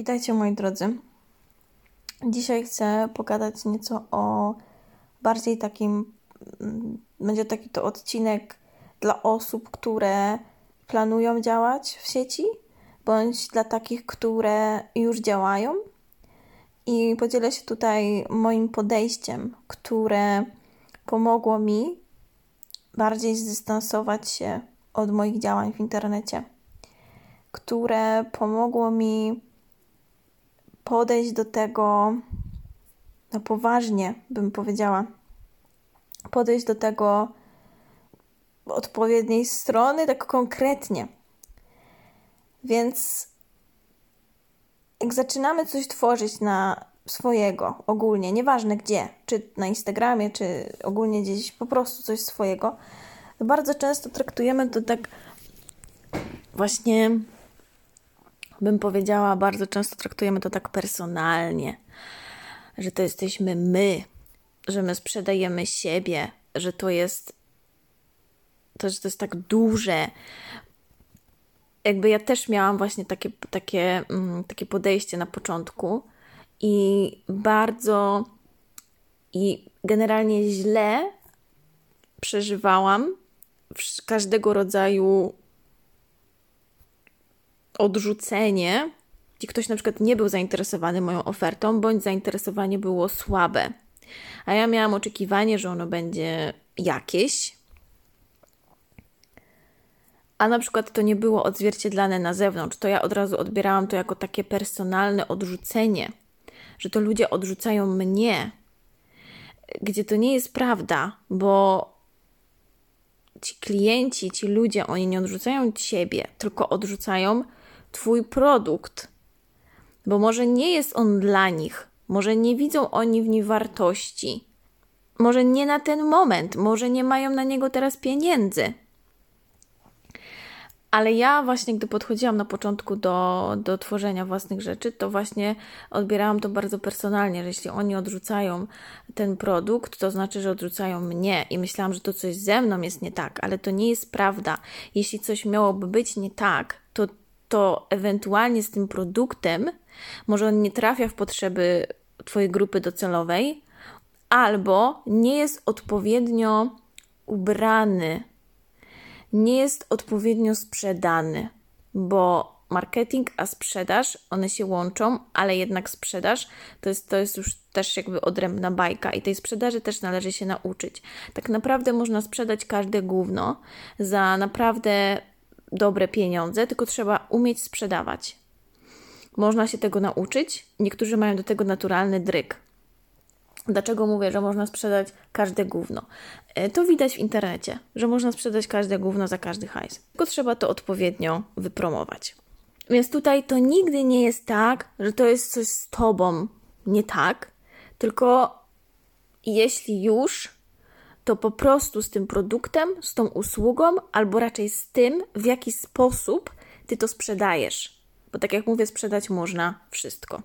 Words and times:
Witajcie 0.00 0.34
moi 0.34 0.52
drodzy. 0.52 0.96
Dzisiaj 2.26 2.64
chcę 2.64 3.08
pogadać 3.14 3.64
nieco 3.64 4.04
o 4.10 4.54
bardziej 5.22 5.58
takim, 5.58 6.12
mm, 6.60 6.98
będzie 7.20 7.44
taki 7.44 7.68
to 7.68 7.84
odcinek 7.84 8.56
dla 9.00 9.22
osób, 9.22 9.70
które 9.70 10.38
planują 10.86 11.40
działać 11.40 11.98
w 12.02 12.10
sieci, 12.10 12.44
bądź 13.04 13.48
dla 13.48 13.64
takich, 13.64 14.06
które 14.06 14.80
już 14.94 15.20
działają. 15.20 15.74
I 16.86 17.16
podzielę 17.18 17.52
się 17.52 17.62
tutaj 17.62 18.26
moim 18.30 18.68
podejściem, 18.68 19.56
które 19.66 20.44
pomogło 21.06 21.58
mi 21.58 21.98
bardziej 22.94 23.36
zdystansować 23.36 24.30
się 24.30 24.60
od 24.94 25.10
moich 25.10 25.38
działań 25.38 25.72
w 25.72 25.80
internecie, 25.80 26.44
które 27.52 28.24
pomogło 28.32 28.90
mi 28.90 29.49
podejść 30.90 31.32
do 31.32 31.44
tego 31.44 32.14
no 33.32 33.40
poważnie, 33.40 34.14
bym 34.30 34.50
powiedziała. 34.50 35.04
Podejść 36.30 36.66
do 36.66 36.74
tego 36.74 37.28
odpowiedniej 38.66 39.44
strony, 39.44 40.06
tak 40.06 40.26
konkretnie. 40.26 41.08
Więc 42.64 43.28
jak 45.00 45.14
zaczynamy 45.14 45.66
coś 45.66 45.88
tworzyć 45.88 46.40
na 46.40 46.84
swojego, 47.06 47.82
ogólnie, 47.86 48.32
nieważne 48.32 48.76
gdzie, 48.76 49.08
czy 49.26 49.42
na 49.56 49.66
Instagramie, 49.66 50.30
czy 50.30 50.72
ogólnie 50.84 51.22
gdzieś 51.22 51.52
po 51.52 51.66
prostu 51.66 52.02
coś 52.02 52.20
swojego, 52.20 52.76
to 53.38 53.44
bardzo 53.44 53.74
często 53.74 54.08
traktujemy 54.08 54.68
to 54.68 54.82
tak 54.82 55.08
właśnie 56.54 57.10
bym 58.60 58.78
powiedziała, 58.78 59.36
bardzo 59.36 59.66
często 59.66 59.96
traktujemy 59.96 60.40
to 60.40 60.50
tak 60.50 60.68
personalnie, 60.68 61.76
że 62.78 62.92
to 62.92 63.02
jesteśmy 63.02 63.56
my, 63.56 64.02
że 64.68 64.82
my 64.82 64.94
sprzedajemy 64.94 65.66
siebie, 65.66 66.30
że 66.54 66.72
to 66.72 66.90
jest 66.90 67.40
to, 68.78 68.90
że 68.90 69.00
to 69.00 69.08
jest 69.08 69.18
tak 69.18 69.36
duże. 69.36 70.10
Jakby 71.84 72.08
ja 72.08 72.18
też 72.18 72.48
miałam 72.48 72.78
właśnie 72.78 73.04
takie, 73.04 73.30
takie, 73.50 74.04
mm, 74.10 74.44
takie 74.44 74.66
podejście 74.66 75.16
na 75.16 75.26
początku 75.26 76.02
i 76.60 77.16
bardzo 77.28 78.24
i 79.32 79.70
generalnie 79.84 80.50
źle 80.50 81.12
przeżywałam 82.20 83.16
każdego 84.06 84.52
rodzaju 84.52 85.34
odrzucenie, 87.78 88.90
gdzie 89.38 89.48
ktoś 89.48 89.68
na 89.68 89.74
przykład 89.74 90.00
nie 90.00 90.16
był 90.16 90.28
zainteresowany 90.28 91.00
moją 91.00 91.24
ofertą, 91.24 91.80
bądź 91.80 92.02
zainteresowanie 92.02 92.78
było 92.78 93.08
słabe. 93.08 93.72
A 94.46 94.54
ja 94.54 94.66
miałam 94.66 94.94
oczekiwanie, 94.94 95.58
że 95.58 95.70
ono 95.70 95.86
będzie 95.86 96.52
jakieś, 96.78 97.56
a 100.38 100.48
na 100.48 100.58
przykład 100.58 100.92
to 100.92 101.02
nie 101.02 101.16
było 101.16 101.42
odzwierciedlane 101.42 102.18
na 102.18 102.34
zewnątrz, 102.34 102.76
to 102.76 102.88
ja 102.88 103.02
od 103.02 103.12
razu 103.12 103.38
odbierałam 103.38 103.86
to 103.86 103.96
jako 103.96 104.14
takie 104.14 104.44
personalne 104.44 105.28
odrzucenie, 105.28 106.12
że 106.78 106.90
to 106.90 107.00
ludzie 107.00 107.30
odrzucają 107.30 107.86
mnie, 107.86 108.50
gdzie 109.82 110.04
to 110.04 110.16
nie 110.16 110.34
jest 110.34 110.54
prawda, 110.54 111.16
bo 111.30 111.86
ci 113.42 113.54
klienci, 113.54 114.30
ci 114.30 114.46
ludzie, 114.46 114.86
oni 114.86 115.06
nie 115.06 115.18
odrzucają 115.18 115.72
ciebie, 115.72 116.26
tylko 116.38 116.68
odrzucają 116.68 117.44
Twój 117.92 118.24
produkt, 118.24 119.08
bo 120.06 120.18
może 120.18 120.46
nie 120.46 120.72
jest 120.72 120.96
on 120.96 121.20
dla 121.20 121.48
nich, 121.48 121.88
może 122.08 122.36
nie 122.36 122.56
widzą 122.56 122.90
oni 122.90 123.22
w 123.22 123.28
nim 123.28 123.44
wartości, 123.44 124.44
może 125.18 125.44
nie 125.44 125.66
na 125.66 125.80
ten 125.80 126.04
moment, 126.04 126.56
może 126.56 126.90
nie 126.90 127.04
mają 127.04 127.30
na 127.30 127.44
niego 127.44 127.70
teraz 127.70 127.96
pieniędzy. 127.96 128.72
Ale 130.90 131.12
ja 131.12 131.42
właśnie, 131.42 131.74
gdy 131.74 131.86
podchodziłam 131.86 132.36
na 132.36 132.44
początku 132.44 132.96
do, 132.96 133.54
do 133.58 133.78
tworzenia 133.78 134.26
własnych 134.26 134.60
rzeczy, 134.60 134.92
to 134.92 135.10
właśnie 135.10 135.56
odbierałam 135.90 136.40
to 136.40 136.48
bardzo 136.48 136.78
personalnie, 136.78 137.42
że 137.42 137.48
jeśli 137.48 137.70
oni 137.70 137.96
odrzucają 137.96 138.66
ten 139.14 139.36
produkt, 139.36 139.98
to 139.98 140.10
znaczy, 140.10 140.40
że 140.40 140.50
odrzucają 140.50 141.00
mnie 141.00 141.46
i 141.50 141.58
myślałam, 141.58 141.94
że 141.94 142.00
to 142.00 142.12
coś 142.12 142.36
ze 142.36 142.62
mną 142.62 142.80
jest 142.80 143.02
nie 143.02 143.12
tak, 143.12 143.44
ale 143.44 143.58
to 143.58 143.70
nie 143.70 143.88
jest 143.88 144.12
prawda. 144.12 144.58
Jeśli 144.94 145.20
coś 145.20 145.44
miałoby 145.44 145.86
być 145.86 146.16
nie 146.16 146.30
tak, 146.30 146.74
to 146.92 147.06
to 147.50 147.86
ewentualnie 147.90 148.62
z 148.62 148.70
tym 148.70 148.88
produktem 148.88 149.70
może 150.26 150.46
on 150.46 150.62
nie 150.62 150.70
trafia 150.70 151.08
w 151.08 151.14
potrzeby 151.14 151.86
Twojej 152.24 152.50
grupy 152.50 152.80
docelowej, 152.80 153.62
albo 154.28 155.02
nie 155.06 155.36
jest 155.36 155.62
odpowiednio 155.66 156.76
ubrany, 157.26 158.22
nie 159.32 159.56
jest 159.56 159.86
odpowiednio 159.90 160.54
sprzedany, 160.54 161.48
bo 161.94 162.56
marketing 162.70 163.30
a 163.36 163.46
sprzedaż, 163.46 164.18
one 164.30 164.48
się 164.48 164.66
łączą, 164.66 165.18
ale 165.32 165.56
jednak 165.56 165.90
sprzedaż 165.90 166.48
to 166.80 166.88
jest, 166.88 167.08
to 167.08 167.16
jest 167.16 167.36
już 167.36 167.54
też 167.72 167.96
jakby 167.96 168.20
odrębna 168.20 168.70
bajka 168.70 169.10
i 169.10 169.22
tej 169.22 169.34
sprzedaży 169.34 169.80
też 169.80 170.02
należy 170.02 170.32
się 170.32 170.46
nauczyć. 170.46 171.02
Tak 171.34 171.48
naprawdę 171.48 171.92
można 171.92 172.22
sprzedać 172.22 172.64
każde 172.64 173.02
gówno 173.02 173.60
za 173.98 174.36
naprawdę 174.36 175.20
dobre 175.72 176.08
pieniądze, 176.08 176.66
tylko 176.66 176.86
trzeba 176.86 177.26
umieć 177.28 177.62
sprzedawać. 177.62 178.36
Można 179.36 179.66
się 179.66 179.78
tego 179.78 180.00
nauczyć. 180.00 180.66
Niektórzy 180.78 181.16
mają 181.16 181.36
do 181.36 181.42
tego 181.42 181.64
naturalny 181.64 182.20
dryk. 182.20 182.56
Dlaczego 183.68 184.06
mówię, 184.06 184.32
że 184.32 184.40
można 184.40 184.66
sprzedać 184.66 185.08
każde 185.32 185.64
gówno? 185.64 186.02
E, 186.54 186.70
to 186.70 186.84
widać 186.84 187.14
w 187.14 187.18
internecie, 187.18 187.78
że 187.96 188.06
można 188.06 188.32
sprzedać 188.32 188.66
każde 188.66 188.98
gówno 188.98 189.28
za 189.28 189.38
każdy 189.38 189.66
hajs. 189.66 190.00
Tylko 190.12 190.26
trzeba 190.26 190.54
to 190.54 190.68
odpowiednio 190.68 191.42
wypromować. 191.56 192.36
Więc 192.90 193.10
tutaj 193.10 193.44
to 193.44 193.58
nigdy 193.58 194.04
nie 194.04 194.22
jest 194.22 194.46
tak, 194.46 194.88
że 194.98 195.12
to 195.12 195.26
jest 195.26 195.52
coś 195.52 195.66
z 195.68 195.88
tobą 195.88 196.46
nie 196.86 197.02
tak, 197.02 197.50
tylko 197.98 198.58
jeśli 199.46 200.02
już, 200.02 200.48
to 201.30 201.36
po 201.36 201.50
prostu 201.50 202.02
z 202.02 202.10
tym 202.10 202.26
produktem, 202.26 202.88
z 203.00 203.14
tą 203.14 203.26
usługą, 203.26 203.84
albo 204.12 204.40
raczej 204.40 204.68
z 204.68 204.88
tym, 204.88 205.22
w 205.34 205.44
jaki 205.44 205.72
sposób 205.72 206.50
ty 206.86 206.96
to 206.96 207.08
sprzedajesz. 207.08 208.02
Bo 208.32 208.38
tak 208.38 208.52
jak 208.52 208.66
mówię, 208.66 208.86
sprzedać 208.86 209.30
można 209.30 209.80
wszystko. 209.90 210.42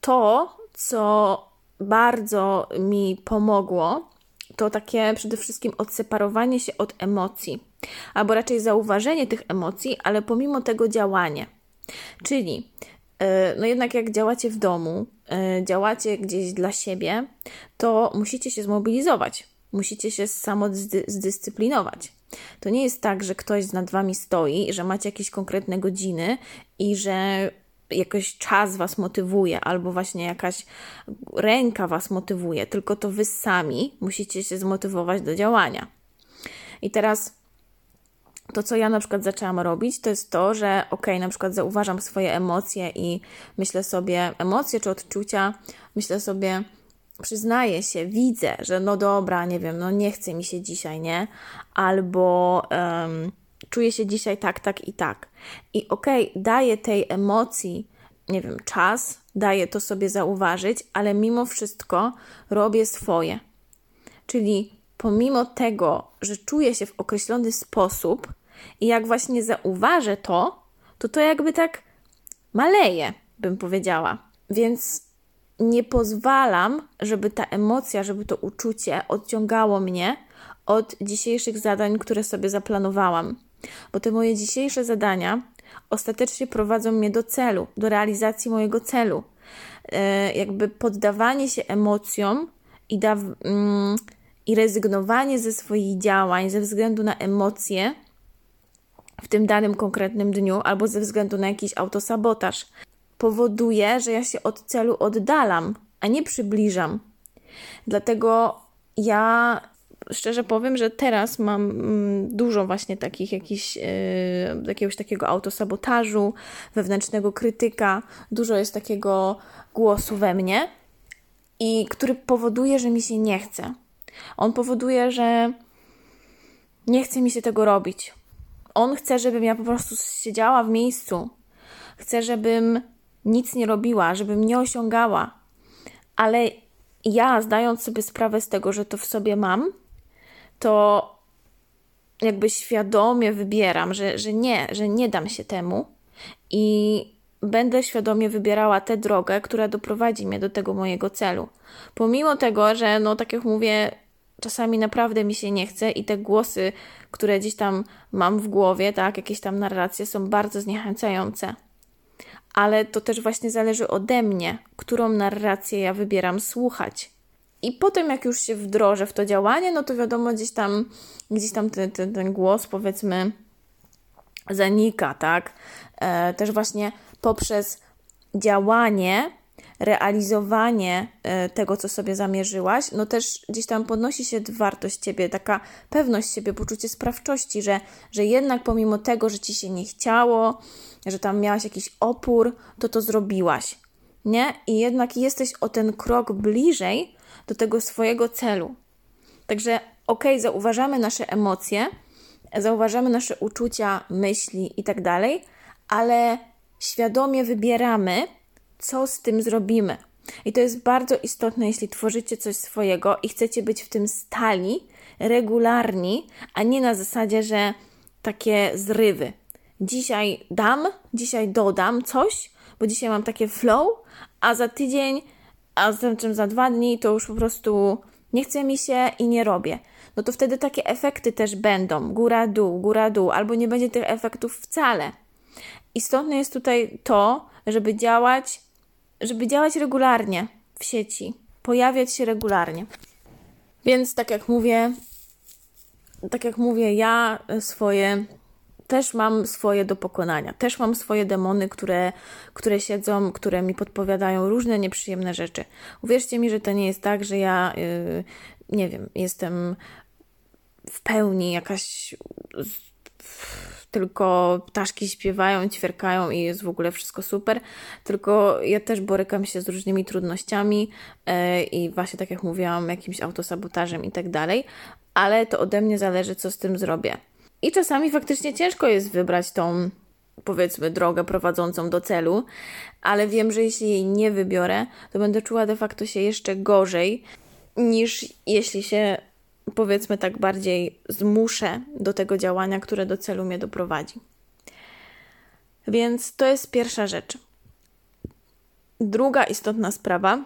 To, 0.00 0.56
co 0.72 1.48
bardzo 1.80 2.68
mi 2.80 3.22
pomogło, 3.24 4.10
to 4.56 4.70
takie 4.70 5.12
przede 5.16 5.36
wszystkim 5.36 5.72
odseparowanie 5.78 6.60
się 6.60 6.76
od 6.78 6.94
emocji, 6.98 7.64
albo 8.14 8.34
raczej 8.34 8.60
zauważenie 8.60 9.26
tych 9.26 9.42
emocji, 9.48 9.96
ale 10.04 10.22
pomimo 10.22 10.60
tego 10.60 10.88
działanie. 10.88 11.46
Czyli, 12.24 12.70
e, 13.18 13.56
no 13.58 13.66
jednak 13.66 13.94
jak 13.94 14.10
działacie 14.10 14.50
w 14.50 14.56
domu, 14.56 15.06
e, 15.30 15.64
działacie 15.64 16.18
gdzieś 16.18 16.52
dla 16.52 16.72
siebie, 16.72 17.26
to 17.76 18.12
musicie 18.14 18.50
się 18.50 18.62
zmobilizować 18.62 19.51
musicie 19.72 20.10
się 20.10 20.26
samo 20.26 20.66
zdyscyplinować. 21.06 22.12
To 22.60 22.70
nie 22.70 22.82
jest 22.82 23.00
tak, 23.00 23.24
że 23.24 23.34
ktoś 23.34 23.72
nad 23.72 23.90
wami 23.90 24.14
stoi, 24.14 24.72
że 24.72 24.84
macie 24.84 25.08
jakieś 25.08 25.30
konkretne 25.30 25.78
godziny 25.78 26.38
i 26.78 26.96
że 26.96 27.50
jakoś 27.90 28.38
czas 28.38 28.76
was 28.76 28.98
motywuje, 28.98 29.60
albo 29.60 29.92
właśnie 29.92 30.24
jakaś 30.24 30.66
ręka 31.36 31.86
was 31.88 32.10
motywuje, 32.10 32.66
tylko 32.66 32.96
to 32.96 33.10
wy 33.10 33.24
sami 33.24 33.96
musicie 34.00 34.44
się 34.44 34.58
zmotywować 34.58 35.22
do 35.22 35.34
działania. 35.34 35.86
I 36.82 36.90
teraz 36.90 37.34
to, 38.52 38.62
co 38.62 38.76
ja 38.76 38.88
na 38.88 39.00
przykład 39.00 39.24
zaczęłam 39.24 39.60
robić, 39.60 40.00
to 40.00 40.10
jest 40.10 40.30
to, 40.30 40.54
że 40.54 40.84
ok, 40.90 41.06
na 41.20 41.28
przykład 41.28 41.54
zauważam 41.54 42.00
swoje 42.00 42.34
emocje 42.34 42.90
i 42.94 43.20
myślę 43.58 43.84
sobie, 43.84 44.34
emocje 44.38 44.80
czy 44.80 44.90
odczucia, 44.90 45.54
myślę 45.96 46.20
sobie, 46.20 46.64
przyznaję 47.22 47.82
się, 47.82 48.06
widzę, 48.06 48.56
że 48.58 48.80
no 48.80 48.96
dobra, 48.96 49.44
nie 49.44 49.60
wiem, 49.60 49.78
no 49.78 49.90
nie 49.90 50.12
chce 50.12 50.34
mi 50.34 50.44
się 50.44 50.60
dzisiaj, 50.60 51.00
nie? 51.00 51.26
Albo 51.74 52.62
um, 52.70 53.32
czuję 53.70 53.92
się 53.92 54.06
dzisiaj 54.06 54.38
tak, 54.38 54.60
tak 54.60 54.88
i 54.88 54.92
tak. 54.92 55.28
I 55.74 55.88
okej, 55.88 56.30
okay, 56.30 56.42
daję 56.42 56.78
tej 56.78 57.06
emocji, 57.08 57.88
nie 58.28 58.40
wiem, 58.40 58.56
czas, 58.64 59.20
daję 59.34 59.66
to 59.66 59.80
sobie 59.80 60.08
zauważyć, 60.08 60.84
ale 60.92 61.14
mimo 61.14 61.46
wszystko 61.46 62.12
robię 62.50 62.86
swoje. 62.86 63.40
Czyli 64.26 64.72
pomimo 64.96 65.44
tego, 65.44 66.10
że 66.20 66.36
czuję 66.36 66.74
się 66.74 66.86
w 66.86 66.94
określony 67.00 67.52
sposób 67.52 68.32
i 68.80 68.86
jak 68.86 69.06
właśnie 69.06 69.42
zauważę 69.42 70.16
to, 70.16 70.62
to 70.98 71.08
to 71.08 71.20
jakby 71.20 71.52
tak 71.52 71.82
maleje, 72.52 73.12
bym 73.38 73.56
powiedziała. 73.56 74.18
Więc 74.50 75.11
nie 75.60 75.84
pozwalam, 75.84 76.88
żeby 77.00 77.30
ta 77.30 77.44
emocja, 77.44 78.02
żeby 78.02 78.24
to 78.24 78.36
uczucie 78.36 79.02
odciągało 79.08 79.80
mnie 79.80 80.16
od 80.66 80.96
dzisiejszych 81.00 81.58
zadań, 81.58 81.98
które 81.98 82.24
sobie 82.24 82.50
zaplanowałam. 82.50 83.36
Bo 83.92 84.00
te 84.00 84.10
moje 84.10 84.36
dzisiejsze 84.36 84.84
zadania 84.84 85.42
ostatecznie 85.90 86.46
prowadzą 86.46 86.92
mnie 86.92 87.10
do 87.10 87.22
celu, 87.22 87.66
do 87.76 87.88
realizacji 87.88 88.50
mojego 88.50 88.80
celu. 88.80 89.22
E, 89.92 90.32
jakby 90.32 90.68
poddawanie 90.68 91.48
się 91.48 91.62
emocjom 91.68 92.48
i, 92.88 92.98
da, 92.98 93.16
mm, 93.44 93.96
i 94.46 94.54
rezygnowanie 94.54 95.38
ze 95.38 95.52
swoich 95.52 95.98
działań 95.98 96.50
ze 96.50 96.60
względu 96.60 97.02
na 97.02 97.16
emocje 97.16 97.94
w 99.22 99.28
tym 99.28 99.46
danym 99.46 99.74
konkretnym 99.74 100.30
dniu 100.30 100.60
albo 100.64 100.88
ze 100.88 101.00
względu 101.00 101.38
na 101.38 101.48
jakiś 101.48 101.72
autosabotaż 101.76 102.66
powoduje, 103.22 104.00
że 104.00 104.12
ja 104.12 104.24
się 104.24 104.42
od 104.42 104.60
celu 104.60 104.96
oddalam, 105.00 105.74
a 106.00 106.06
nie 106.06 106.22
przybliżam. 106.22 106.98
Dlatego 107.86 108.60
ja 108.96 109.60
szczerze 110.10 110.44
powiem, 110.44 110.76
że 110.76 110.90
teraz 110.90 111.38
mam 111.38 111.70
mm, 111.70 112.36
dużo 112.36 112.66
właśnie 112.66 112.96
takich 112.96 113.32
jakichś, 113.32 113.76
yy, 113.76 113.82
jakiegoś 114.66 114.96
takiego 114.96 115.28
autosabotażu, 115.28 116.34
wewnętrznego 116.74 117.32
krytyka, 117.32 118.02
dużo 118.32 118.56
jest 118.56 118.74
takiego 118.74 119.38
głosu 119.74 120.16
we 120.16 120.34
mnie 120.34 120.68
i 121.60 121.86
który 121.90 122.14
powoduje, 122.14 122.78
że 122.78 122.90
mi 122.90 123.02
się 123.02 123.18
nie 123.18 123.38
chce. 123.38 123.74
On 124.36 124.52
powoduje, 124.52 125.10
że 125.10 125.52
nie 126.86 127.04
chce 127.04 127.20
mi 127.20 127.30
się 127.30 127.42
tego 127.42 127.64
robić. 127.64 128.14
On 128.74 128.96
chce, 128.96 129.18
żebym 129.18 129.44
ja 129.44 129.54
po 129.54 129.64
prostu 129.64 129.94
siedziała 130.22 130.64
w 130.64 130.68
miejscu. 130.68 131.28
Chce, 131.96 132.22
żebym 132.22 132.92
nic 133.24 133.54
nie 133.54 133.66
robiła, 133.66 134.14
żebym 134.14 134.44
nie 134.44 134.58
osiągała. 134.58 135.34
Ale 136.16 136.50
ja, 137.04 137.42
zdając 137.42 137.82
sobie 137.82 138.02
sprawę 138.02 138.40
z 138.40 138.48
tego, 138.48 138.72
że 138.72 138.84
to 138.84 138.96
w 138.96 139.04
sobie 139.04 139.36
mam, 139.36 139.72
to 140.58 141.08
jakby 142.22 142.50
świadomie 142.50 143.32
wybieram, 143.32 143.94
że, 143.94 144.18
że 144.18 144.32
nie, 144.32 144.66
że 144.70 144.88
nie 144.88 145.08
dam 145.08 145.28
się 145.28 145.44
temu 145.44 145.86
i 146.50 147.04
będę 147.42 147.82
świadomie 147.82 148.28
wybierała 148.28 148.80
tę 148.80 148.96
drogę, 148.96 149.40
która 149.40 149.68
doprowadzi 149.68 150.26
mnie 150.26 150.38
do 150.38 150.50
tego 150.50 150.74
mojego 150.74 151.10
celu. 151.10 151.48
Pomimo 151.94 152.36
tego, 152.36 152.74
że, 152.74 153.00
no 153.00 153.16
tak 153.16 153.32
jak 153.32 153.44
mówię, 153.44 153.90
czasami 154.40 154.78
naprawdę 154.78 155.24
mi 155.24 155.34
się 155.34 155.50
nie 155.50 155.66
chce 155.66 155.90
i 155.90 156.04
te 156.04 156.18
głosy, 156.18 156.72
które 157.10 157.38
gdzieś 157.38 157.56
tam 157.56 157.84
mam 158.12 158.38
w 158.38 158.48
głowie, 158.48 158.92
tak, 158.92 159.16
jakieś 159.16 159.40
tam 159.40 159.58
narracje 159.58 160.06
są 160.06 160.28
bardzo 160.28 160.60
zniechęcające. 160.60 161.54
Ale 162.54 162.84
to 162.84 163.00
też 163.00 163.20
właśnie 163.20 163.50
zależy 163.50 163.88
ode 163.88 164.22
mnie, 164.22 164.58
którą 164.76 165.08
narrację 165.08 165.80
ja 165.80 165.94
wybieram 165.94 166.40
słuchać. 166.40 167.10
I 167.62 167.72
potem, 167.72 168.10
jak 168.10 168.24
już 168.24 168.40
się 168.40 168.54
wdrożę 168.54 169.06
w 169.06 169.12
to 169.12 169.24
działanie, 169.24 169.72
no 169.72 169.82
to 169.82 169.94
wiadomo, 169.94 170.32
gdzieś 170.32 170.50
tam, 170.50 170.90
gdzieś 171.30 171.52
tam 171.52 171.70
ten, 171.70 171.90
ten, 171.90 172.12
ten 172.12 172.32
głos, 172.32 172.66
powiedzmy, 172.66 173.32
zanika, 174.50 175.14
tak? 175.14 175.52
E, 175.96 176.34
też 176.34 176.52
właśnie 176.52 176.92
poprzez 177.20 177.80
działanie, 178.34 179.30
realizowanie 179.82 181.08
e, 181.22 181.48
tego, 181.48 181.76
co 181.76 181.88
sobie 181.88 182.16
zamierzyłaś, 182.16 182.92
no 182.92 183.06
też 183.06 183.46
gdzieś 183.48 183.66
tam 183.66 183.84
podnosi 183.84 184.24
się 184.24 184.40
wartość 184.52 184.96
ciebie, 184.96 185.28
taka 185.28 185.60
pewność 185.90 186.34
siebie, 186.34 186.54
poczucie 186.54 186.88
sprawczości, 186.88 187.62
że, 187.62 187.80
że 188.12 188.24
jednak 188.24 188.62
pomimo 188.64 188.98
tego, 188.98 189.28
że 189.28 189.38
ci 189.38 189.54
się 189.54 189.70
nie 189.70 189.84
chciało, 189.84 190.58
że 191.06 191.18
tam 191.18 191.40
miałaś 191.40 191.64
jakiś 191.64 191.96
opór, 192.00 192.56
to 192.78 192.88
to 192.88 193.00
zrobiłaś, 193.00 193.78
nie? 194.24 194.54
I 194.66 194.78
jednak 194.78 195.16
jesteś 195.16 195.52
o 195.60 195.68
ten 195.68 195.92
krok 195.92 196.32
bliżej 196.32 197.14
do 197.46 197.54
tego 197.54 197.80
swojego 197.80 198.28
celu. 198.28 198.74
Także, 199.46 199.80
ok, 200.06 200.24
zauważamy 200.38 200.98
nasze 200.98 201.32
emocje, 201.32 201.86
zauważamy 202.58 203.10
nasze 203.10 203.36
uczucia, 203.36 204.04
myśli 204.10 204.80
i 204.80 204.84
tak 204.84 205.02
dalej, 205.02 205.44
ale 205.88 206.38
świadomie 206.78 207.44
wybieramy, 207.44 208.26
co 208.82 209.06
z 209.06 209.20
tym 209.20 209.42
zrobimy. 209.42 209.96
I 210.44 210.52
to 210.52 210.60
jest 210.60 210.82
bardzo 210.82 211.16
istotne, 211.22 211.66
jeśli 211.66 211.88
tworzycie 211.88 212.36
coś 212.36 212.56
swojego 212.56 213.16
i 213.22 213.28
chcecie 213.28 213.62
być 213.62 213.82
w 213.82 213.88
tym 213.88 214.08
stali, 214.08 214.80
regularni, 215.18 216.26
a 216.54 216.62
nie 216.62 216.80
na 216.80 216.94
zasadzie, 216.94 217.42
że 217.42 217.74
takie 218.22 218.70
zrywy. 218.74 219.32
Dzisiaj 219.80 220.46
dam, 220.50 220.86
dzisiaj 221.14 221.48
dodam 221.48 222.02
coś, 222.02 222.50
bo 222.80 222.86
dzisiaj 222.86 223.08
mam 223.08 223.22
takie 223.22 223.48
flow, 223.48 223.88
a 224.40 224.54
za 224.54 224.68
tydzień, 224.68 225.22
a 225.74 225.92
czym 226.18 226.34
za 226.34 226.46
dwa 226.46 226.70
dni 226.70 226.98
to 226.98 227.12
już 227.12 227.26
po 227.26 227.34
prostu 227.34 227.98
nie 228.32 228.44
chce 228.44 228.64
mi 228.64 228.78
się 228.78 229.10
i 229.18 229.28
nie 229.28 229.44
robię. 229.44 229.78
No 230.16 230.22
to 230.22 230.32
wtedy 230.32 230.58
takie 230.58 230.86
efekty 230.86 231.32
też 231.32 231.56
będą, 231.56 232.12
góra-dół, 232.12 232.80
góra-dół, 232.80 233.30
albo 233.30 233.54
nie 233.54 233.68
będzie 233.68 233.90
tych 233.90 234.10
efektów 234.10 234.56
wcale. 234.56 235.12
Istotne 235.94 236.36
jest 236.36 236.52
tutaj 236.52 236.98
to, 237.04 237.46
żeby 237.66 237.94
działać, 237.94 238.60
żeby 239.22 239.46
działać 239.46 239.76
regularnie 239.76 240.46
w 240.78 240.84
sieci, 240.84 241.34
pojawiać 241.62 242.12
się 242.12 242.24
regularnie. 242.24 242.86
Więc 243.84 244.14
tak 244.14 244.30
jak 244.30 244.48
mówię, 244.48 244.92
tak 246.30 246.44
jak 246.44 246.58
mówię, 246.58 246.94
ja 246.94 247.38
swoje 247.60 248.24
też 248.86 249.14
mam 249.14 249.46
swoje 249.46 249.84
do 249.84 249.96
pokonania, 249.96 250.52
też 250.52 250.78
mam 250.78 250.94
swoje 250.94 251.24
demony, 251.24 251.68
które, 251.68 252.12
które 252.54 252.80
siedzą, 252.80 253.32
które 253.32 253.62
mi 253.62 253.74
podpowiadają 253.74 254.48
różne 254.48 254.78
nieprzyjemne 254.78 255.34
rzeczy. 255.34 255.64
Uwierzcie 256.02 256.38
mi, 256.38 256.50
że 256.50 256.60
to 256.60 256.72
nie 256.72 256.86
jest 256.86 257.02
tak, 257.02 257.24
że 257.24 257.38
ja, 257.38 257.72
yy, 257.76 258.24
nie 258.68 258.88
wiem, 258.88 259.10
jestem 259.14 259.76
w 260.90 261.00
pełni 261.00 261.52
jakaś 261.52 262.14
tylko 263.92 264.60
ptaszki 264.66 265.08
śpiewają, 265.08 265.68
ćwierkają 265.68 266.30
i 266.30 266.40
jest 266.40 266.62
w 266.62 266.68
ogóle 266.68 266.92
wszystko 266.92 267.22
super. 267.22 267.60
Tylko 268.04 268.62
ja 268.62 268.80
też 268.80 269.00
borykam 269.00 269.44
się 269.44 269.60
z 269.60 269.68
różnymi 269.68 270.04
trudnościami 270.04 270.90
yy, 271.26 271.62
i 271.62 271.90
właśnie 271.90 272.18
tak 272.18 272.30
jak 272.30 272.42
mówiłam, 272.42 272.88
jakimś 272.88 273.20
autosabotażem 273.20 274.04
i 274.04 274.10
tak 274.12 274.30
dalej, 274.30 274.64
ale 275.14 275.46
to 275.46 275.58
ode 275.58 275.80
mnie 275.80 275.98
zależy, 275.98 276.34
co 276.34 276.50
z 276.50 276.58
tym 276.58 276.78
zrobię. 276.78 277.16
I 277.62 277.72
czasami 277.72 278.10
faktycznie 278.10 278.54
ciężko 278.54 278.86
jest 278.86 279.12
wybrać 279.12 279.52
tą, 279.52 279.90
powiedzmy, 280.44 280.90
drogę 280.90 281.24
prowadzącą 281.24 281.90
do 281.90 282.00
celu, 282.00 282.44
ale 283.02 283.26
wiem, 283.26 283.52
że 283.52 283.62
jeśli 283.62 283.90
jej 283.90 284.04
nie 284.04 284.30
wybiorę, 284.30 284.86
to 285.12 285.18
będę 285.18 285.42
czuła 285.42 285.66
de 285.66 285.76
facto 285.76 286.06
się 286.06 286.20
jeszcze 286.20 286.56
gorzej, 286.56 287.22
niż 287.76 288.26
jeśli 288.46 288.82
się 288.82 289.18
powiedzmy 289.74 290.18
tak 290.18 290.38
bardziej 290.38 290.98
zmuszę 291.08 291.80
do 292.00 292.12
tego 292.12 292.38
działania, 292.38 292.80
które 292.80 293.06
do 293.06 293.16
celu 293.16 293.44
mnie 293.44 293.58
doprowadzi. 293.58 294.20
Więc 295.88 296.36
to 296.36 296.46
jest 296.46 296.70
pierwsza 296.70 297.06
rzecz. 297.06 297.38
Druga 299.00 299.44
istotna 299.44 299.90
sprawa 299.90 300.44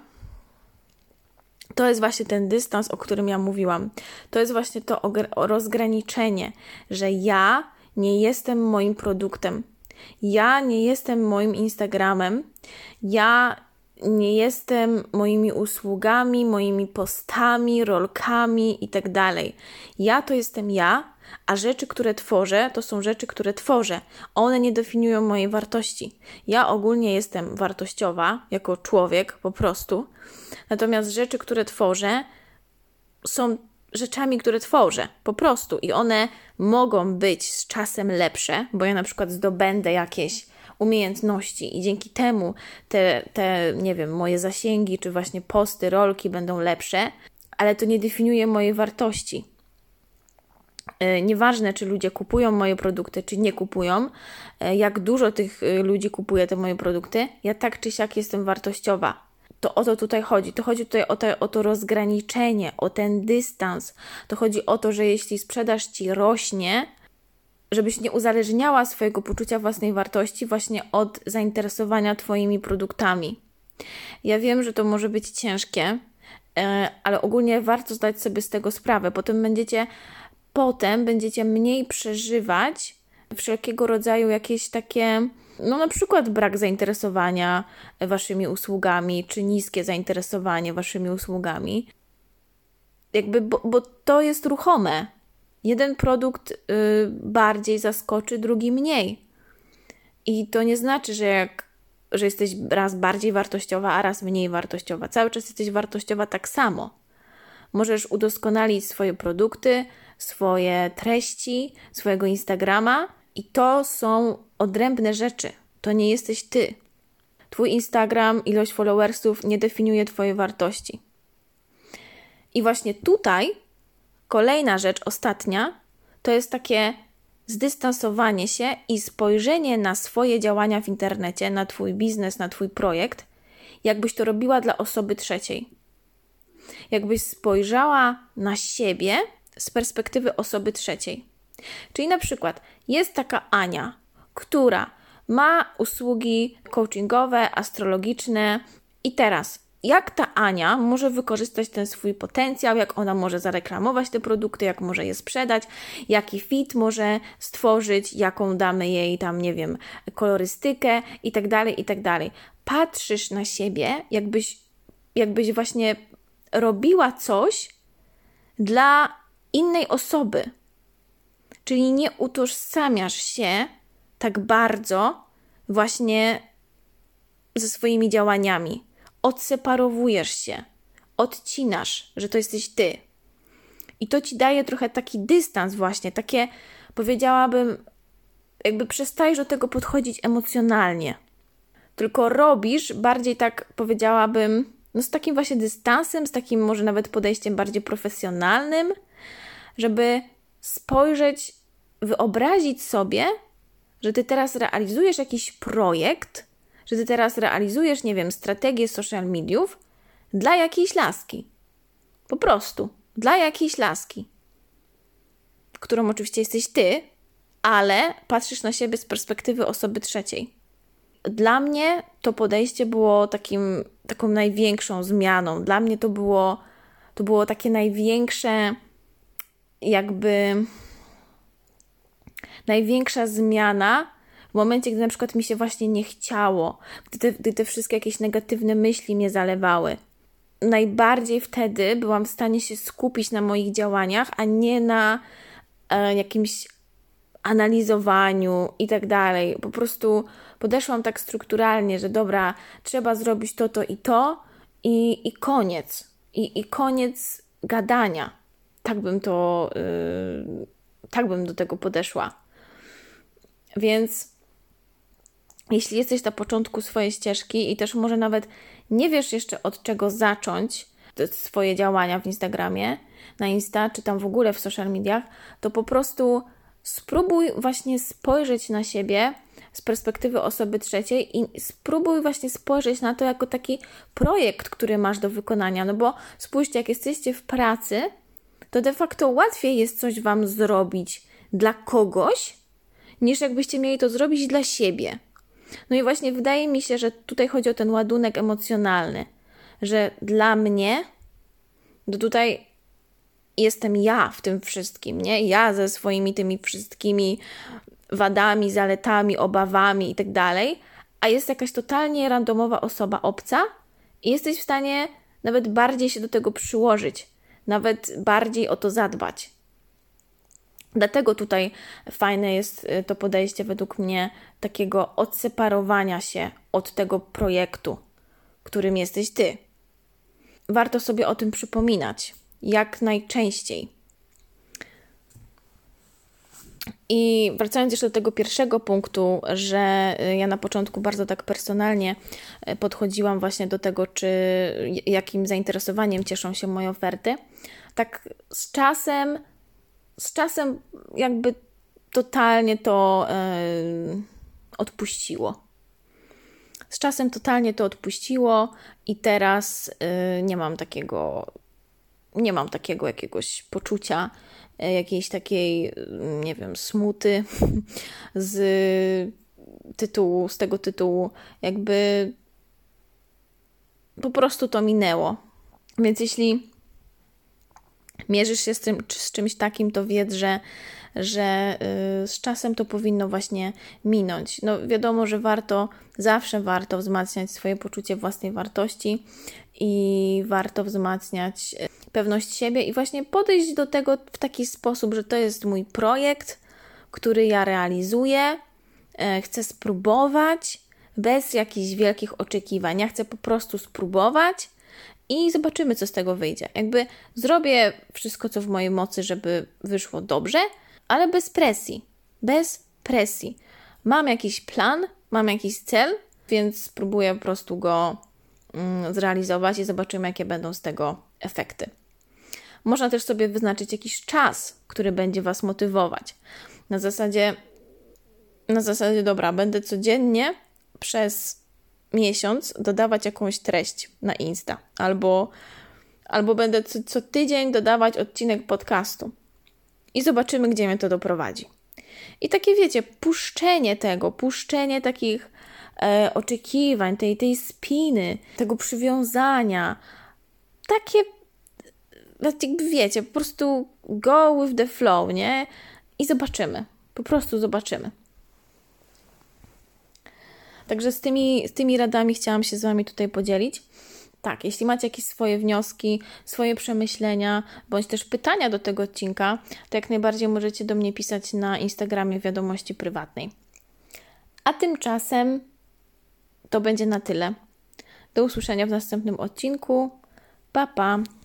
to 1.75 1.89
jest 1.89 2.01
właśnie 2.01 2.27
ten 2.27 2.49
dystans, 2.49 2.91
o 2.91 2.97
którym 2.97 3.29
ja 3.29 3.39
mówiłam. 3.39 3.91
To 4.31 4.41
jest 4.41 4.53
właśnie 4.53 4.81
to 4.81 5.01
rozgraniczenie, 5.37 6.53
że 6.91 7.11
ja 7.11 7.73
nie 7.97 8.21
jestem 8.21 8.63
moim 8.63 8.95
produktem. 8.95 9.63
Ja 10.23 10.61
nie 10.61 10.85
jestem 10.85 11.29
moim 11.29 11.55
Instagramem. 11.55 12.43
Ja 13.03 13.57
nie 14.03 14.37
jestem 14.37 15.05
moimi 15.13 15.53
usługami, 15.53 16.45
moimi 16.45 16.87
postami, 16.87 17.85
rolkami 17.85 18.85
i 18.85 18.89
tak. 18.89 19.05
Ja 19.99 20.23
to 20.23 20.35
jestem 20.35 20.71
ja, 20.71 21.05
a 21.47 21.57
rzeczy, 21.57 21.87
które 21.87 22.15
tworzę, 22.15 22.71
to 22.75 22.83
są 22.83 23.03
rzeczy, 23.03 23.27
które 23.27 23.55
tworzę. 23.55 24.01
One 24.35 24.61
nie 24.61 24.73
definiują 24.73 25.21
mojej 25.23 25.49
wartości. 25.49 26.19
Ja 26.47 26.69
ogólnie 26.69 27.15
jestem 27.15 27.57
wartościowa 27.57 28.47
jako 28.51 28.77
człowiek 28.77 29.33
po 29.33 29.51
prostu, 29.51 30.07
natomiast 30.71 31.11
rzeczy, 31.11 31.39
które 31.39 31.65
tworzę, 31.65 32.25
są 33.27 33.57
rzeczami, 33.93 34.39
które 34.39 34.61
tworzę 34.61 35.09
po 35.25 35.35
prostu 35.35 35.79
i 35.79 35.93
one 35.93 36.29
mogą 36.59 37.15
być 37.15 37.55
z 37.55 37.67
czasem 37.67 38.13
lepsze, 38.13 38.67
bo 38.73 38.85
ja 38.85 38.95
na 38.95 39.03
przykład 39.03 39.31
zdobędę 39.31 39.93
jakieś 39.93 40.47
umiejętności 40.79 41.79
i 41.79 41.83
dzięki 41.83 42.11
temu 42.11 42.55
te, 42.89 43.29
te, 43.33 43.75
nie 43.77 43.95
wiem, 43.95 44.17
moje 44.17 44.39
zasięgi, 44.39 44.99
czy 44.99 45.11
właśnie 45.11 45.41
posty, 45.41 45.91
rolki 45.91 46.31
będą 46.31 46.61
lepsze, 46.61 47.13
ale 47.59 47.75
to 47.75 47.85
nie 47.85 47.99
definiuje 47.99 48.47
mojej 48.47 48.75
wartości. 48.75 49.45
E, 50.99 51.23
nieważne, 51.23 51.73
czy 51.73 51.87
ludzie 51.87 52.11
kupują 52.11 52.53
moje 52.53 52.77
produkty, 52.77 53.23
czy 53.23 53.37
nie 53.37 53.53
kupują, 53.53 54.11
e, 54.61 54.77
jak 54.77 55.01
dużo 55.01 55.33
tych 55.33 55.63
e, 55.63 55.83
ludzi 55.83 56.11
kupuje 56.11 56.47
te 56.47 56.57
moje 56.57 56.77
produkty, 56.77 57.29
ja 57.45 57.55
tak 57.55 57.81
czy 57.81 57.93
siak 57.93 58.17
jestem 58.17 58.45
wartościowa. 58.45 59.27
To 59.61 59.75
o 59.75 59.85
to 59.85 59.97
tutaj 59.97 60.23
chodzi. 60.23 60.53
To 60.53 60.63
chodzi 60.63 60.87
tutaj 60.87 61.05
o 61.09 61.17
to, 61.17 61.39
o 61.41 61.49
to 61.49 61.63
rozgraniczenie, 61.63 62.73
o 62.77 62.91
ten 62.91 63.27
dystans. 63.27 63.95
To 64.29 64.37
chodzi 64.37 64.67
o 64.67 64.79
to, 64.79 64.93
że 64.93 65.07
jeśli 65.07 65.39
sprzedaż 65.39 65.87
ci 65.87 66.15
rośnie, 66.15 66.87
żebyś 67.73 68.01
nie 68.01 68.13
uzależniała 68.13 68.85
swojego 68.85 69.23
poczucia 69.23 69.59
własnej 69.59 69.93
wartości 69.93 70.47
właśnie 70.47 70.83
od 70.93 71.21
zainteresowania 71.27 72.15
Twoimi 72.15 72.59
produktami. 72.59 73.41
Ja 74.25 74.39
wiem, 74.39 74.63
że 74.63 74.73
to 74.73 74.85
może 74.85 75.09
być 75.09 75.31
ciężkie, 75.31 75.99
e, 76.59 76.91
ale 77.05 77.23
ogólnie 77.23 77.61
warto 77.61 77.95
zdać 77.95 78.21
sobie 78.21 78.43
z 78.43 78.49
tego 78.49 78.71
sprawę. 78.71 79.11
Potem 79.11 79.43
będziecie, 79.43 79.87
potem 80.53 81.05
będziecie 81.05 81.45
mniej 81.45 81.85
przeżywać 81.85 82.97
wszelkiego 83.37 83.87
rodzaju 83.87 84.29
jakieś 84.29 84.69
takie, 84.69 85.29
no 85.61 85.79
na 85.79 85.89
przykład 85.89 86.29
brak 86.29 86.59
zainteresowania 86.59 87.65
waszymi 88.01 88.49
usługami, 88.49 89.25
czy 89.25 89.43
niskie 89.43 89.85
zainteresowanie 89.85 90.73
waszymi 90.73 91.11
usługami. 91.11 91.89
Jakby, 93.13 93.41
bo, 93.41 93.61
bo 93.65 93.81
to 93.81 94.23
jest 94.23 94.47
ruchome. 94.47 95.16
Jeden 95.67 95.97
produkt 95.97 96.51
y, 96.51 96.57
bardziej 97.11 97.79
zaskoczy, 97.79 98.39
drugi 98.39 98.73
mniej. 98.73 99.21
I 100.27 100.49
to 100.49 100.63
nie 100.63 100.77
znaczy, 100.77 101.15
że 101.15 101.25
jak 101.25 101.67
że 102.13 102.25
jesteś 102.25 102.51
raz 102.71 102.95
bardziej 102.95 103.33
wartościowa, 103.33 103.93
a 103.93 104.03
raz 104.03 104.23
mniej 104.23 104.49
wartościowa. 104.49 105.09
Cały 105.09 105.31
czas 105.31 105.45
jesteś 105.45 105.71
wartościowa 105.71 106.27
tak 106.27 106.49
samo. 106.49 106.99
Możesz 107.73 108.07
udoskonalić 108.07 108.87
swoje 108.87 109.15
produkty, 109.15 109.85
swoje 110.19 110.91
treści, 110.97 111.75
swojego 111.93 112.27
Instagrama 112.27 113.09
i 113.35 113.45
to 113.45 113.85
są 113.85 114.39
odrębne 114.59 115.15
rzeczy. 115.15 115.53
To 115.81 115.93
nie 115.93 116.11
jesteś 116.11 116.43
ty. 116.43 116.75
Twój 117.51 117.71
Instagram, 117.71 118.45
ilość 118.45 118.73
followersów 118.73 119.45
nie 119.45 119.59
definiuje 119.59 120.05
Twojej 120.05 120.35
wartości. 120.35 121.01
I 122.55 122.63
właśnie 122.63 122.95
tutaj 122.95 123.66
kolejna 124.29 124.79
rzecz, 124.79 125.01
ostatnia, 125.05 125.81
to 126.23 126.31
jest 126.31 126.51
takie 126.51 126.95
zdystansowanie 127.47 128.49
się 128.49 128.77
i 128.89 129.01
spojrzenie 129.01 129.79
na 129.79 129.95
swoje 129.95 130.41
działania 130.41 130.81
w 130.81 130.89
internecie, 130.89 131.51
na 131.51 131.67
Twój 131.67 131.95
biznes, 131.95 132.39
na 132.39 132.49
Twój 132.49 132.69
projekt, 132.69 133.27
jakbyś 133.85 134.15
to 134.15 134.25
robiła 134.25 134.61
dla 134.61 134.79
osoby 134.79 135.17
trzeciej. 135.17 135.69
Jakbyś 136.91 137.23
spojrzała 137.23 138.21
na 138.37 138.57
siebie 138.57 139.19
z 139.59 139.71
perspektywy 139.71 140.37
osoby 140.37 140.73
trzeciej. 140.73 141.25
Czyli 141.93 142.09
na 142.09 142.19
przykład 142.19 142.61
jest 142.89 143.15
taka 143.15 143.51
Ania, 143.51 143.97
która 144.35 144.91
ma 145.29 145.75
usługi 145.79 146.59
coachingowe, 146.71 147.55
astrologiczne 147.55 148.61
i 149.05 149.13
teraz 149.13 149.66
jak 149.83 150.11
ta 150.11 150.35
Ania 150.35 150.77
może 150.77 151.11
wykorzystać 151.11 151.69
ten 151.69 151.87
swój 151.87 152.15
potencjał, 152.15 152.77
jak 152.77 152.99
ona 152.99 153.15
może 153.15 153.41
zareklamować 153.41 154.11
te 154.11 154.21
produkty, 154.21 154.65
jak 154.65 154.81
może 154.81 155.07
je 155.07 155.15
sprzedać, 155.15 155.63
jaki 156.09 156.41
fit 156.41 156.75
może 156.75 157.21
stworzyć, 157.39 158.13
jaką 158.13 158.57
damy 158.57 158.89
jej 158.89 159.19
tam, 159.19 159.43
nie 159.43 159.55
wiem, 159.55 159.79
kolorystykę 160.15 161.03
i 161.23 161.33
tak 161.33 161.49
dalej, 161.49 161.81
i 161.81 161.85
tak. 161.85 161.99
Patrzysz 162.65 163.31
na 163.31 163.45
siebie, 163.45 164.05
jakbyś, 164.11 164.59
jakbyś 165.15 165.53
właśnie 165.53 165.97
robiła 166.53 167.13
coś 167.13 167.69
dla 168.59 169.17
innej 169.53 169.89
osoby. 169.89 170.51
Czyli 171.65 171.93
nie 171.93 172.11
utożsamiasz 172.11 173.15
się 173.15 173.67
tak 174.19 174.39
bardzo 174.39 175.25
właśnie 175.69 176.43
ze 177.55 177.69
swoimi 177.69 178.09
działaniami 178.09 178.85
odseparowujesz 179.27 180.31
się, 180.31 180.65
odcinasz, 181.17 182.13
że 182.17 182.29
to 182.29 182.39
jesteś 182.39 182.69
ty. 182.69 182.99
I 184.01 184.09
to 184.09 184.21
ci 184.21 184.37
daje 184.37 184.65
trochę 184.65 184.91
taki 184.91 185.19
dystans, 185.19 185.75
właśnie, 185.75 186.13
takie 186.13 186.49
powiedziałabym, 186.95 187.85
jakby 188.65 188.87
przestajesz 188.87 189.39
do 189.39 189.45
tego 189.45 189.69
podchodzić 189.69 190.21
emocjonalnie. 190.23 191.15
Tylko 191.97 192.29
robisz 192.29 192.93
bardziej 192.93 193.37
tak, 193.37 193.73
powiedziałabym, 193.77 194.73
no 194.95 195.03
z 195.03 195.11
takim 195.11 195.35
właśnie 195.35 195.57
dystansem, 195.57 196.27
z 196.27 196.33
takim 196.33 196.65
może 196.65 196.85
nawet 196.85 197.09
podejściem 197.09 197.57
bardziej 197.57 197.83
profesjonalnym, 197.83 198.93
żeby 199.79 200.23
spojrzeć, 200.61 201.53
wyobrazić 202.03 202.83
sobie, 202.83 203.27
że 204.03 204.13
ty 204.13 204.25
teraz 204.25 204.57
realizujesz 204.57 205.19
jakiś 205.19 205.53
projekt, 205.53 206.46
że 206.87 206.97
ty 206.97 207.05
teraz 207.05 207.39
realizujesz, 207.39 208.05
nie 208.05 208.15
wiem, 208.15 208.33
strategię 208.33 208.89
social 208.89 209.27
mediów 209.27 209.79
dla 210.33 210.57
jakiejś 210.57 210.95
laski. 210.95 211.49
Po 212.29 212.37
prostu. 212.37 212.89
Dla 213.17 213.37
jakiejś 213.37 213.79
laski. 213.79 214.29
Którą 215.81 216.09
oczywiście 216.09 216.41
jesteś 216.41 216.69
ty, 216.69 217.03
ale 217.63 218.15
patrzysz 218.27 218.63
na 218.63 218.73
siebie 218.73 218.99
z 218.99 219.05
perspektywy 219.05 219.67
osoby 219.67 220.01
trzeciej. 220.01 220.55
Dla 221.23 221.61
mnie 221.61 222.03
to 222.23 222.33
podejście 222.33 222.87
było 222.87 223.27
takim, 223.27 223.85
taką 224.07 224.29
największą 224.29 225.03
zmianą. 225.03 225.65
Dla 225.65 225.81
mnie 225.81 225.99
to 225.99 226.09
było, 226.09 226.61
to 227.15 227.25
było 227.25 227.47
takie 227.47 227.71
największe, 227.71 228.75
jakby 229.81 230.65
największa 232.67 233.27
zmiana 233.27 234.16
momencie, 234.57 234.91
gdy 234.91 235.01
na 235.01 235.09
przykład 235.09 235.35
mi 235.35 235.43
się 235.43 235.57
właśnie 235.57 235.89
nie 235.89 236.05
chciało, 236.05 236.79
gdy 237.11 237.19
te, 237.19 237.33
gdy 237.33 237.53
te 237.53 237.65
wszystkie 237.65 237.97
jakieś 237.97 238.21
negatywne 238.21 238.75
myśli 238.75 239.17
mnie 239.17 239.31
zalewały. 239.31 239.97
Najbardziej 240.63 241.41
wtedy 241.41 241.97
byłam 241.97 242.25
w 242.25 242.31
stanie 242.31 242.61
się 242.61 242.77
skupić 242.77 243.31
na 243.31 243.41
moich 243.41 243.73
działaniach, 243.73 244.31
a 244.37 244.45
nie 244.45 244.81
na 244.81 245.21
e, 245.89 246.15
jakimś 246.15 246.69
analizowaniu 247.43 248.69
i 248.79 248.87
tak 248.87 249.07
dalej. 249.07 249.57
Po 249.63 249.71
prostu 249.71 250.25
podeszłam 250.59 251.03
tak 251.03 251.21
strukturalnie, 251.21 251.99
że 251.99 252.09
dobra, 252.09 252.55
trzeba 252.83 253.15
zrobić 253.15 253.55
to, 253.55 253.69
to 253.69 253.83
i 253.83 253.97
to 253.97 254.43
i, 254.85 255.29
i 255.29 255.33
koniec. 255.33 256.11
I, 256.35 256.61
I 256.61 256.65
koniec 256.65 257.43
gadania. 257.63 258.31
Tak 258.83 259.01
bym 259.01 259.21
to, 259.21 259.71
yy, 259.75 260.67
tak 261.11 261.29
bym 261.29 261.47
do 261.47 261.55
tego 261.55 261.77
podeszła. 261.77 262.35
Więc 263.77 264.36
jeśli 265.71 265.99
jesteś 265.99 266.25
na 266.25 266.33
początku 266.33 266.81
swojej 266.81 267.13
ścieżki 267.13 267.73
i 267.73 267.77
też 267.77 267.95
może 267.95 268.17
nawet 268.17 268.49
nie 268.91 269.11
wiesz 269.11 269.33
jeszcze 269.33 269.63
od 269.63 269.83
czego 269.83 270.11
zacząć 270.11 270.87
swoje 271.31 271.75
działania 271.75 272.21
w 272.21 272.27
Instagramie, 272.27 272.97
na 273.39 273.47
Insta, 273.47 273.91
czy 273.91 274.03
tam 274.03 274.19
w 274.19 274.27
ogóle 274.27 274.53
w 274.53 274.61
social 274.61 274.91
mediach, 274.91 275.25
to 275.61 275.71
po 275.71 275.85
prostu 275.85 276.43
spróbuj 276.83 277.51
właśnie 277.57 277.99
spojrzeć 277.99 278.69
na 278.69 278.85
siebie 278.85 279.35
z 279.73 279.83
perspektywy 279.83 280.43
osoby 280.43 280.79
trzeciej 280.79 281.39
i 281.39 281.61
spróbuj 281.61 282.23
właśnie 282.23 282.51
spojrzeć 282.51 283.01
na 283.01 283.15
to 283.15 283.25
jako 283.25 283.47
taki 283.47 283.79
projekt, 284.15 284.69
który 284.69 284.99
masz 284.99 285.19
do 285.19 285.31
wykonania. 285.31 285.85
No 285.85 285.95
bo 285.95 286.15
spójrzcie, 286.39 286.79
jak 286.79 286.89
jesteście 286.89 287.35
w 287.35 287.43
pracy, 287.43 288.03
to 288.71 288.81
de 288.81 288.93
facto 288.93 289.29
łatwiej 289.29 289.77
jest 289.77 290.01
coś 290.01 290.21
Wam 290.21 290.47
zrobić 290.47 291.23
dla 291.53 291.75
kogoś, 291.75 292.57
niż 293.21 293.41
jakbyście 293.41 293.79
mieli 293.79 293.99
to 293.99 294.09
zrobić 294.09 294.47
dla 294.47 294.65
siebie. 294.65 295.19
No 295.91 295.97
i 295.97 296.03
właśnie 296.03 296.33
wydaje 296.33 296.69
mi 296.69 296.83
się, 296.83 296.99
że 296.99 297.11
tutaj 297.13 297.49
chodzi 297.49 297.71
o 297.71 297.75
ten 297.75 297.91
ładunek 297.91 298.39
emocjonalny, 298.39 299.27
że 299.83 300.11
dla 300.23 300.57
mnie, 300.57 301.05
to 302.13 302.19
tutaj 302.19 302.67
jestem 303.57 303.97
ja 303.97 304.29
w 304.29 304.41
tym 304.41 304.61
wszystkim, 304.61 305.21
nie? 305.21 305.43
Ja 305.43 305.75
ze 305.75 305.89
swoimi 305.89 306.35
tymi 306.35 306.59
wszystkimi 306.59 307.39
wadami, 308.13 308.71
zaletami, 308.71 309.37
obawami 309.37 310.11
i 310.11 310.15
tak 310.15 310.33
dalej, 310.33 310.79
a 311.21 311.29
jest 311.29 311.49
jakaś 311.49 311.73
totalnie 311.73 312.29
randomowa 312.29 312.81
osoba 312.81 313.23
obca 313.23 313.65
i 314.23 314.31
jesteś 314.31 314.59
w 314.59 314.63
stanie 314.63 315.09
nawet 315.45 315.69
bardziej 315.69 316.11
się 316.11 316.21
do 316.21 316.29
tego 316.29 316.53
przyłożyć, 316.53 317.27
nawet 317.67 318.13
bardziej 318.25 318.69
o 318.69 318.77
to 318.77 318.91
zadbać. 318.91 319.56
Dlatego 320.97 321.35
tutaj 321.35 321.71
fajne 322.11 322.55
jest 322.55 322.85
y, 322.85 323.05
to 323.05 323.15
podejście, 323.15 323.65
według 323.65 323.99
mnie, 323.99 324.31
takiego 324.61 325.17
odseparowania 325.17 326.21
się 326.21 326.51
od 326.73 326.95
tego 326.95 327.21
projektu, 327.21 327.99
którym 328.63 328.97
jesteś 328.97 329.31
ty. 329.31 329.57
Warto 330.69 331.01
sobie 331.01 331.29
o 331.29 331.35
tym 331.35 331.51
przypominać 331.51 332.35
jak 332.63 333.03
najczęściej. 333.03 333.89
I 337.09 337.53
wracając 337.59 337.93
jeszcze 337.93 338.07
do 338.07 338.15
tego 338.15 338.33
pierwszego 338.33 338.81
punktu, 338.81 339.41
że 339.53 340.17
y, 340.21 340.37
ja 340.37 340.47
na 340.47 340.57
początku 340.57 341.01
bardzo 341.01 341.27
tak 341.27 341.43
personalnie 341.43 342.17
y, 342.69 342.77
podchodziłam 342.77 343.41
właśnie 343.41 343.67
do 343.67 343.79
tego, 343.79 344.07
czy 344.07 344.29
jakim 345.07 345.47
zainteresowaniem 345.47 346.25
cieszą 346.25 346.55
się 346.55 346.67
moje 346.67 346.91
oferty, 346.91 347.37
tak 347.95 348.29
z 348.53 348.71
czasem 348.71 349.39
z 350.21 350.33
czasem 350.33 350.81
jakby 351.17 351.55
totalnie 352.13 352.79
to 352.79 353.27
yy, 353.29 354.23
odpuściło. 354.79 355.67
Z 356.89 356.99
czasem 356.99 357.31
totalnie 357.31 357.75
to 357.75 357.85
odpuściło 357.85 358.73
i 359.07 359.17
teraz 359.17 359.91
yy, 360.37 360.43
nie 360.43 360.57
mam 360.57 360.77
takiego 360.77 361.53
nie 362.35 362.53
mam 362.53 362.69
takiego 362.69 363.07
jakiegoś 363.07 363.63
poczucia, 363.63 364.31
yy, 364.79 364.93
jakiejś 364.93 365.29
takiej, 365.29 365.93
nie 366.45 366.55
wiem, 366.55 366.77
smuty 366.77 367.45
z 368.35 369.33
tytułu, 369.97 370.49
z 370.49 370.59
tego 370.59 370.79
tytułu, 370.79 371.31
jakby 371.63 372.33
po 374.23 374.31
prostu 374.31 374.69
to 374.69 374.83
minęło. 374.83 375.37
Więc 375.99 376.21
jeśli 376.21 376.71
mierzysz 378.29 378.61
się 378.61 378.75
z, 378.75 378.81
tym, 378.81 378.99
z 379.09 379.33
czymś 379.33 379.55
takim, 379.55 379.91
to 379.91 380.07
wiedz, 380.07 380.35
że 380.35 380.61
że 381.17 381.79
y, 382.25 382.29
z 382.29 382.41
czasem 382.41 382.75
to 382.75 382.85
powinno 382.85 383.29
właśnie 383.29 383.73
minąć. 384.05 384.63
No 384.63 384.87
wiadomo, 384.89 385.27
że 385.27 385.39
warto, 385.39 385.89
zawsze 386.19 386.61
warto 386.61 386.99
wzmacniać 386.99 387.51
swoje 387.51 387.77
poczucie 387.77 388.17
własnej 388.17 388.53
wartości 388.53 389.23
i 389.81 390.43
warto 390.47 390.85
wzmacniać 390.85 391.75
y, 391.81 392.11
pewność 392.13 392.55
siebie 392.55 392.83
i 392.83 392.93
właśnie 392.93 393.25
podejść 393.25 393.75
do 393.75 393.87
tego 393.87 394.19
w 394.33 394.39
taki 394.39 394.67
sposób, 394.67 395.15
że 395.15 395.25
to 395.25 395.37
jest 395.37 395.65
mój 395.65 395.85
projekt, 395.85 396.59
który 397.11 397.47
ja 397.47 397.65
realizuję, 397.65 398.59
e, 399.19 399.43
chcę 399.43 399.65
spróbować 399.65 400.79
bez 401.17 401.55
jakichś 401.55 401.95
wielkich 401.95 402.41
oczekiwań. 402.41 403.01
Ja 403.01 403.09
chcę 403.09 403.25
po 403.25 403.37
prostu 403.37 403.79
spróbować 403.79 404.69
i 405.29 405.51
zobaczymy, 405.51 405.95
co 405.95 406.07
z 406.07 406.13
tego 406.13 406.37
wyjdzie. 406.37 406.69
Jakby 406.75 407.07
zrobię 407.35 407.93
wszystko, 408.13 408.49
co 408.49 408.61
w 408.61 408.67
mojej 408.67 408.91
mocy, 408.91 409.23
żeby 409.23 409.67
wyszło 409.85 410.21
dobrze, 410.21 410.59
ale 411.09 411.29
bez 411.29 411.51
presji. 411.51 412.05
Bez 412.43 412.85
presji. 413.03 413.57
Mam 414.05 414.29
jakiś 414.29 414.61
plan, 414.61 415.07
mam 415.31 415.49
jakiś 415.49 415.81
cel, 415.81 416.15
więc 416.49 416.83
spróbuję 416.83 417.35
po 417.35 417.41
prostu 417.41 417.77
go 417.77 418.17
mm, 418.75 419.15
zrealizować 419.15 419.79
i 419.79 419.85
zobaczymy, 419.85 420.29
jakie 420.29 420.45
będą 420.45 420.75
z 420.75 420.81
tego 420.81 421.23
efekty. 421.41 421.91
Można 422.85 423.11
też 423.11 423.23
sobie 423.23 423.49
wyznaczyć 423.49 423.93
jakiś 423.93 424.25
czas, 424.25 424.77
który 424.87 425.13
będzie 425.13 425.43
Was 425.43 425.63
motywować. 425.63 426.35
Na 426.91 426.99
zasadzie, 426.99 427.55
na 428.69 428.81
zasadzie, 428.81 429.23
dobra, 429.23 429.53
będę 429.53 429.81
codziennie 429.81 430.55
przez 431.01 431.61
miesiąc 432.13 432.75
dodawać 432.79 433.25
jakąś 433.25 433.59
treść 433.59 434.11
na 434.23 434.35
Insta, 434.35 434.79
albo, 434.99 435.51
albo 436.25 436.55
będę 436.55 436.83
co, 436.83 436.99
co 437.07 437.23
tydzień 437.23 437.73
dodawać 437.73 438.17
odcinek 438.17 438.67
podcastu 438.67 439.31
i 440.15 440.23
zobaczymy, 440.23 440.69
gdzie 440.69 440.87
mnie 440.87 440.99
to 440.99 441.09
doprowadzi. 441.09 441.67
I 442.41 442.49
takie 442.49 442.75
wiecie, 442.75 443.03
puszczenie 443.03 443.97
tego, 443.97 444.33
puszczenie 444.33 445.01
takich 445.01 445.51
e, 446.03 446.31
oczekiwań, 446.35 447.17
tej, 447.17 447.37
tej 447.37 447.57
spiny, 447.57 448.39
tego 448.57 448.77
przywiązania, 448.77 449.97
takie, 450.89 451.19
jakby 452.63 452.91
wiecie, 452.91 453.23
po 453.23 453.33
prostu 453.33 453.89
go 454.05 454.65
with 454.65 454.77
the 454.77 454.87
flow, 454.87 455.35
nie? 455.35 455.67
I 456.19 456.27
zobaczymy. 456.27 456.85
Po 457.15 457.23
prostu 457.23 457.59
zobaczymy. 457.59 458.11
Także 460.87 461.13
z 461.13 461.21
tymi, 461.21 461.69
z 461.69 461.73
tymi 461.73 461.97
radami 461.97 462.35
chciałam 462.35 462.63
się 462.63 462.77
z 462.77 462.83
Wami 462.83 463.05
tutaj 463.05 463.29
podzielić. 463.29 463.83
Tak, 464.43 464.65
jeśli 464.65 464.87
macie 464.87 465.07
jakieś 465.07 465.25
swoje 465.25 465.59
wnioski, 465.59 466.23
swoje 466.45 466.75
przemyślenia, 466.75 467.63
bądź 467.89 468.07
też 468.07 468.25
pytania 468.25 468.71
do 468.71 468.79
tego 468.79 469.03
odcinka, 469.03 469.59
to 469.91 469.97
jak 469.97 470.11
najbardziej 470.11 470.49
możecie 470.49 470.85
do 470.85 470.95
mnie 470.95 471.13
pisać 471.13 471.53
na 471.53 471.79
Instagramie 471.79 472.41
wiadomości 472.41 472.95
prywatnej. 472.95 473.51
A 474.65 474.73
tymczasem 474.73 475.61
to 476.71 476.81
będzie 476.81 477.07
na 477.07 477.21
tyle. 477.21 477.55
Do 478.35 478.45
usłyszenia 478.45 478.87
w 478.87 478.91
następnym 478.91 479.41
odcinku. 479.41 480.11
Pa, 480.73 480.87
pa! 480.87 481.19